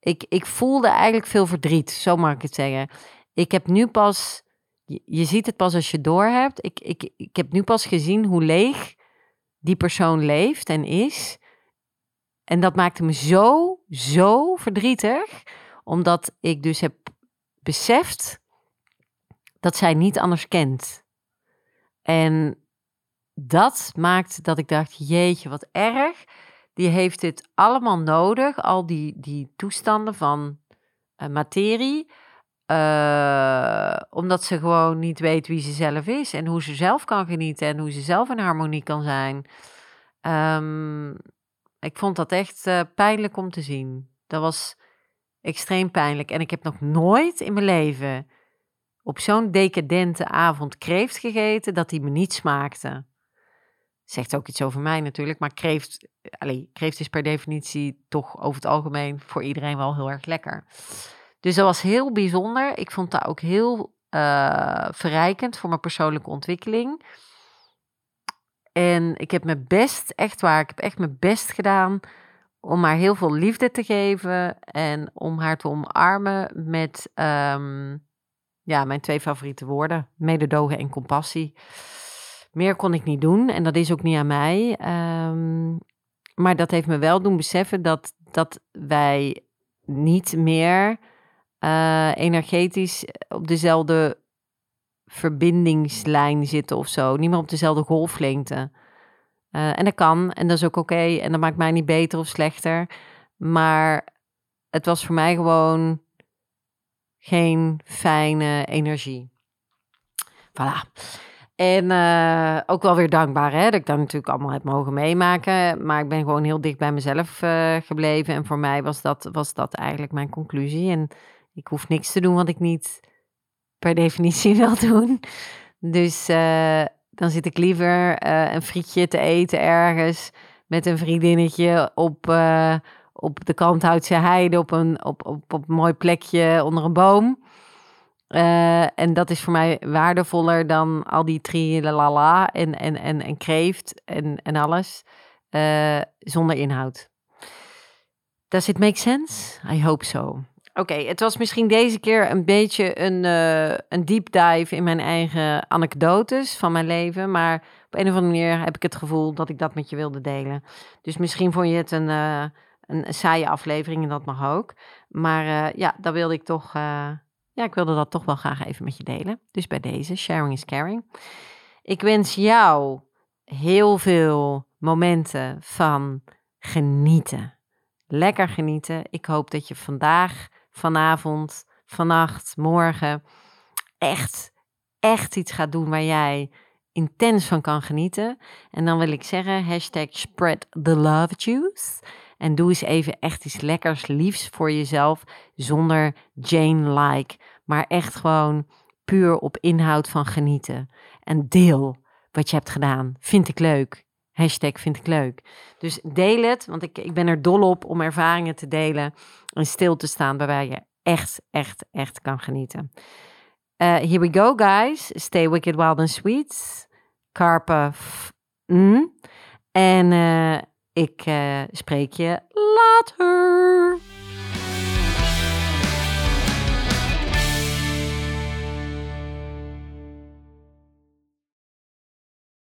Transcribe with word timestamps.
Ik, 0.00 0.24
ik 0.28 0.46
voelde 0.46 0.88
eigenlijk 0.88 1.26
veel 1.26 1.46
verdriet, 1.46 1.90
zo 1.90 2.16
mag 2.16 2.32
ik 2.32 2.42
het 2.42 2.54
zeggen. 2.54 2.88
Ik 3.34 3.52
heb 3.52 3.66
nu 3.66 3.86
pas, 3.86 4.42
je, 5.04 5.24
ziet 5.24 5.46
het 5.46 5.56
pas 5.56 5.74
als 5.74 5.90
je 5.90 6.00
door 6.00 6.24
hebt. 6.24 6.64
Ik, 6.64 6.80
ik, 6.80 7.10
ik 7.16 7.36
heb 7.36 7.52
nu 7.52 7.62
pas 7.62 7.86
gezien 7.86 8.24
hoe 8.24 8.42
leeg 8.42 8.94
die 9.58 9.76
persoon 9.76 10.24
leeft 10.24 10.68
en 10.68 10.84
is. 10.84 11.38
En 12.52 12.60
dat 12.60 12.76
maakte 12.76 13.02
me 13.02 13.12
zo, 13.12 13.78
zo 13.90 14.56
verdrietig, 14.56 15.42
omdat 15.84 16.34
ik 16.40 16.62
dus 16.62 16.80
heb 16.80 16.94
beseft 17.60 18.40
dat 19.60 19.76
zij 19.76 19.94
niet 19.94 20.18
anders 20.18 20.48
kent. 20.48 21.04
En 22.02 22.64
dat 23.34 23.92
maakt 23.96 24.44
dat 24.44 24.58
ik 24.58 24.68
dacht, 24.68 25.08
jeetje, 25.08 25.48
wat 25.48 25.68
erg. 25.70 26.24
Die 26.74 26.88
heeft 26.88 27.20
dit 27.20 27.48
allemaal 27.54 27.98
nodig, 27.98 28.62
al 28.62 28.86
die, 28.86 29.14
die 29.20 29.52
toestanden 29.56 30.14
van 30.14 30.58
uh, 31.16 31.28
materie, 31.28 32.10
uh, 32.66 33.96
omdat 34.10 34.44
ze 34.44 34.58
gewoon 34.58 34.98
niet 34.98 35.20
weet 35.20 35.46
wie 35.46 35.60
ze 35.60 35.72
zelf 35.72 36.06
is 36.06 36.32
en 36.32 36.46
hoe 36.46 36.62
ze 36.62 36.74
zelf 36.74 37.04
kan 37.04 37.26
genieten 37.26 37.66
en 37.66 37.78
hoe 37.78 37.90
ze 37.90 38.00
zelf 38.00 38.30
in 38.30 38.38
harmonie 38.38 38.82
kan 38.82 39.02
zijn. 39.02 39.44
Um, 40.20 41.16
ik 41.82 41.98
vond 41.98 42.16
dat 42.16 42.32
echt 42.32 42.66
uh, 42.66 42.80
pijnlijk 42.94 43.36
om 43.36 43.50
te 43.50 43.62
zien. 43.62 44.10
Dat 44.26 44.40
was 44.40 44.76
extreem 45.40 45.90
pijnlijk. 45.90 46.30
En 46.30 46.40
ik 46.40 46.50
heb 46.50 46.62
nog 46.62 46.80
nooit 46.80 47.40
in 47.40 47.52
mijn 47.52 47.66
leven 47.66 48.30
op 49.02 49.18
zo'n 49.18 49.50
decadente 49.50 50.26
avond 50.26 50.78
kreeft 50.78 51.18
gegeten 51.18 51.74
dat 51.74 51.88
die 51.88 52.00
me 52.00 52.10
niet 52.10 52.32
smaakte. 52.32 53.04
Zegt 54.04 54.36
ook 54.36 54.48
iets 54.48 54.62
over 54.62 54.80
mij 54.80 55.00
natuurlijk, 55.00 55.38
maar 55.38 55.54
kreeft, 55.54 56.08
kreeft 56.72 57.00
is 57.00 57.08
per 57.08 57.22
definitie 57.22 58.04
toch 58.08 58.40
over 58.40 58.54
het 58.54 58.70
algemeen 58.70 59.20
voor 59.20 59.42
iedereen 59.42 59.76
wel 59.76 59.94
heel 59.94 60.10
erg 60.10 60.24
lekker. 60.24 60.64
Dus 61.40 61.54
dat 61.54 61.64
was 61.64 61.82
heel 61.82 62.12
bijzonder. 62.12 62.78
Ik 62.78 62.90
vond 62.90 63.10
dat 63.10 63.24
ook 63.24 63.40
heel 63.40 63.94
uh, 64.10 64.88
verrijkend 64.90 65.58
voor 65.58 65.68
mijn 65.68 65.80
persoonlijke 65.80 66.30
ontwikkeling. 66.30 67.02
En 68.72 69.16
ik 69.16 69.30
heb 69.30 69.44
mijn 69.44 69.64
best, 69.68 70.10
echt 70.10 70.40
waar, 70.40 70.60
ik 70.60 70.68
heb 70.68 70.78
echt 70.78 70.98
mijn 70.98 71.16
best 71.18 71.52
gedaan 71.52 72.00
om 72.60 72.84
haar 72.84 72.96
heel 72.96 73.14
veel 73.14 73.32
liefde 73.32 73.70
te 73.70 73.82
geven 73.82 74.58
en 74.60 75.10
om 75.14 75.38
haar 75.38 75.56
te 75.56 75.68
omarmen 75.68 76.50
met 76.54 77.10
um, 77.14 78.06
ja, 78.62 78.84
mijn 78.84 79.00
twee 79.00 79.20
favoriete 79.20 79.66
woorden: 79.66 80.08
mededogen 80.16 80.78
en 80.78 80.88
compassie. 80.88 81.54
Meer 82.52 82.76
kon 82.76 82.94
ik 82.94 83.04
niet 83.04 83.20
doen 83.20 83.48
en 83.48 83.62
dat 83.62 83.76
is 83.76 83.92
ook 83.92 84.02
niet 84.02 84.16
aan 84.16 84.26
mij. 84.26 84.78
Um, 85.28 85.78
maar 86.34 86.56
dat 86.56 86.70
heeft 86.70 86.86
me 86.86 86.98
wel 86.98 87.22
doen 87.22 87.36
beseffen 87.36 87.82
dat, 87.82 88.14
dat 88.30 88.60
wij 88.72 89.42
niet 89.84 90.36
meer 90.36 90.98
uh, 91.60 92.16
energetisch 92.16 93.04
op 93.28 93.46
dezelfde 93.46 94.21
verbindingslijn 95.12 96.46
zitten 96.46 96.76
of 96.76 96.88
zo. 96.88 97.16
Niet 97.16 97.30
meer 97.30 97.38
op 97.38 97.48
dezelfde 97.48 97.82
golflengte. 97.82 98.70
Uh, 99.50 99.78
en 99.78 99.84
dat 99.84 99.94
kan 99.94 100.32
en 100.32 100.48
dat 100.48 100.56
is 100.56 100.64
ook 100.64 100.76
oké. 100.76 101.18
en 101.18 101.30
dat 101.30 101.40
maakt 101.40 101.56
mij 101.56 101.70
niet 101.70 101.84
beter 101.84 102.18
of 102.18 102.26
slechter. 102.26 102.86
Maar 103.36 104.06
het 104.70 104.86
was 104.86 105.06
voor 105.06 105.14
mij 105.14 105.34
gewoon 105.34 106.00
geen 107.18 107.80
fijne 107.84 108.64
energie. 108.64 109.30
Voilà. 110.48 110.90
En 111.54 111.84
uh, 111.90 112.60
ook 112.66 112.82
wel 112.82 112.96
weer 112.96 113.08
dankbaar 113.08 113.52
hè, 113.52 113.64
dat 113.64 113.74
ik 113.74 113.86
dat 113.86 113.98
natuurlijk 113.98 114.28
allemaal 114.28 114.52
heb 114.52 114.64
mogen 114.64 114.92
meemaken. 114.92 115.86
Maar 115.86 116.00
ik 116.00 116.08
ben 116.08 116.18
gewoon 116.18 116.44
heel 116.44 116.60
dicht 116.60 116.78
bij 116.78 116.92
mezelf 116.92 117.42
uh, 117.42 117.76
gebleven. 117.76 118.34
En 118.34 118.44
voor 118.44 118.58
mij 118.58 118.82
was 118.82 119.02
dat, 119.02 119.28
was 119.32 119.54
dat 119.54 119.74
eigenlijk 119.74 120.12
mijn 120.12 120.28
conclusie. 120.30 120.90
En 120.90 121.08
ik 121.54 121.66
hoef 121.66 121.88
niks 121.88 122.12
te 122.12 122.20
doen 122.20 122.34
wat 122.34 122.48
ik 122.48 122.58
niet 122.58 123.00
per 123.82 123.94
definitie 124.04 124.56
wil 124.56 124.78
doen. 124.78 125.20
Dus 125.78 126.28
uh, 126.28 126.84
dan 127.10 127.30
zit 127.30 127.46
ik 127.46 127.58
liever 127.58 128.26
een 128.54 128.62
frietje 128.62 129.08
te 129.08 129.18
eten 129.18 129.60
ergens 129.60 130.30
met 130.66 130.86
een 130.86 130.98
vriendinnetje 130.98 131.90
op, 131.94 132.28
op 133.12 133.44
de 133.44 133.54
Kanthoutse 133.54 134.14
heide, 134.14 134.58
op 134.58 134.70
een, 134.70 135.04
op, 135.04 135.26
op, 135.26 135.52
op 135.52 135.66
mooi 135.66 135.92
plekje 135.92 136.64
onder 136.64 136.84
een 136.84 136.92
boom. 136.92 137.38
Uh, 138.32 138.98
en 138.98 139.12
dat 139.12 139.30
is 139.30 139.40
voor 139.40 139.52
mij 139.52 139.80
waardevoller 139.86 140.66
dan 140.66 141.02
al 141.02 141.24
die 141.24 141.40
trilalala 141.40 142.48
en, 142.52 142.78
en, 142.78 142.96
en, 142.96 143.22
en 143.22 143.36
kreeft 143.36 144.02
en, 144.04 144.36
en 144.42 144.56
alles 144.56 145.02
uh, 145.50 146.00
zonder 146.18 146.56
inhoud. 146.56 147.10
Does 148.48 148.68
it 148.68 148.78
make 148.78 148.98
sense? 148.98 149.60
I 149.72 149.82
hope 149.82 150.04
so. 150.04 150.44
Oké, 150.74 150.94
het 150.94 151.20
was 151.20 151.36
misschien 151.36 151.68
deze 151.68 151.98
keer 151.98 152.30
een 152.30 152.44
beetje 152.44 153.00
een, 153.00 153.24
uh, 153.24 153.76
een 153.88 154.04
deep 154.04 154.32
dive 154.32 154.76
in 154.76 154.82
mijn 154.82 155.00
eigen 155.00 155.70
anekdotes 155.70 156.56
van 156.56 156.72
mijn 156.72 156.86
leven. 156.86 157.30
Maar 157.30 157.54
op 157.86 157.94
een 157.94 158.08
of 158.08 158.14
andere 158.14 158.26
manier 158.26 158.58
heb 158.58 158.74
ik 158.74 158.82
het 158.82 158.96
gevoel 158.96 159.34
dat 159.34 159.48
ik 159.48 159.58
dat 159.58 159.74
met 159.74 159.90
je 159.90 159.96
wilde 159.96 160.20
delen. 160.20 160.64
Dus 161.02 161.16
misschien 161.16 161.52
vond 161.52 161.68
je 161.68 161.74
het 161.74 161.90
een, 161.90 162.08
een 162.86 163.14
saaie 163.14 163.48
aflevering 163.48 164.02
en 164.02 164.08
dat 164.08 164.24
mag 164.24 164.44
ook. 164.44 164.74
Maar 165.08 165.78
ja, 165.78 165.94
dat 165.98 166.12
wilde 166.12 166.34
ik 166.34 166.44
toch 166.44 166.74
ja, 167.52 167.64
ik 167.64 167.74
wilde 167.74 167.94
dat 167.94 168.10
toch 168.10 168.24
wel 168.24 168.36
graag 168.36 168.64
even 168.64 168.84
met 168.84 168.96
je 168.96 169.04
delen. 169.04 169.40
Dus 169.50 169.66
bij 169.66 169.80
deze, 169.80 170.16
sharing 170.16 170.52
is 170.52 170.64
caring. 170.64 171.04
Ik 171.82 172.00
wens 172.00 172.34
jou 172.34 173.00
heel 173.44 173.98
veel 173.98 174.66
momenten 174.78 175.56
van 175.60 176.22
genieten. 176.58 177.58
Lekker 178.06 178.48
genieten. 178.48 179.02
Ik 179.10 179.24
hoop 179.24 179.50
dat 179.50 179.68
je 179.68 179.74
vandaag, 179.74 180.48
vanavond, 180.72 181.64
vannacht, 181.86 182.56
morgen 182.56 183.22
echt, 183.98 184.52
echt 184.98 185.36
iets 185.36 185.52
gaat 185.52 185.72
doen 185.72 185.90
waar 185.90 186.02
jij 186.02 186.50
intens 186.92 187.44
van 187.44 187.60
kan 187.60 187.82
genieten. 187.82 188.38
En 188.70 188.84
dan 188.84 188.98
wil 188.98 189.08
ik 189.08 189.22
zeggen, 189.22 189.64
hashtag 189.64 190.06
spread 190.10 190.66
the 190.82 190.96
love 190.96 191.34
juice. 191.36 192.02
En 192.36 192.54
doe 192.54 192.68
eens 192.68 192.82
even 192.82 193.18
echt 193.18 193.44
iets 193.44 193.60
lekkers, 193.60 194.06
liefs 194.06 194.48
voor 194.48 194.72
jezelf, 194.72 195.24
zonder 195.54 196.14
Jane-like. 196.34 197.36
Maar 197.64 197.84
echt 197.88 198.14
gewoon 198.14 198.66
puur 199.04 199.38
op 199.38 199.56
inhoud 199.60 200.08
van 200.08 200.26
genieten. 200.26 200.90
En 201.20 201.48
deel 201.48 201.96
wat 202.30 202.50
je 202.50 202.56
hebt 202.56 202.70
gedaan. 202.70 203.14
Vind 203.18 203.48
ik 203.48 203.58
leuk. 203.58 204.04
Hashtag 204.32 204.80
vind 204.80 204.96
ik 204.96 205.06
leuk. 205.06 205.42
Dus 205.78 206.00
deel 206.02 206.42
het, 206.42 206.66
want 206.66 206.82
ik, 206.82 206.98
ik 206.98 207.14
ben 207.14 207.26
er 207.26 207.42
dol 207.42 207.60
op 207.70 207.84
om 207.84 208.00
ervaringen 208.00 208.54
te 208.54 208.68
delen 208.68 209.14
en 209.52 209.66
stil 209.66 209.96
te 209.96 210.06
staan 210.06 210.38
waarbij 210.38 210.68
je 210.68 210.80
echt, 211.02 211.42
echt, 211.50 211.84
echt 211.90 212.20
kan 212.20 212.38
genieten. 212.38 212.92
Uh, 213.82 213.96
here 213.96 214.18
we 214.18 214.28
go, 214.32 214.54
guys. 214.56 215.10
Stay 215.14 215.50
wicked, 215.50 215.76
wild 215.76 215.98
and 215.98 216.10
sweet. 216.10 216.88
Carpe. 217.32 217.90
Mm. 218.66 219.12
En 219.72 220.10
uh, 220.10 220.58
ik 220.92 221.26
uh, 221.26 221.62
spreek 221.70 222.12
je 222.12 222.40
later. 222.50 223.98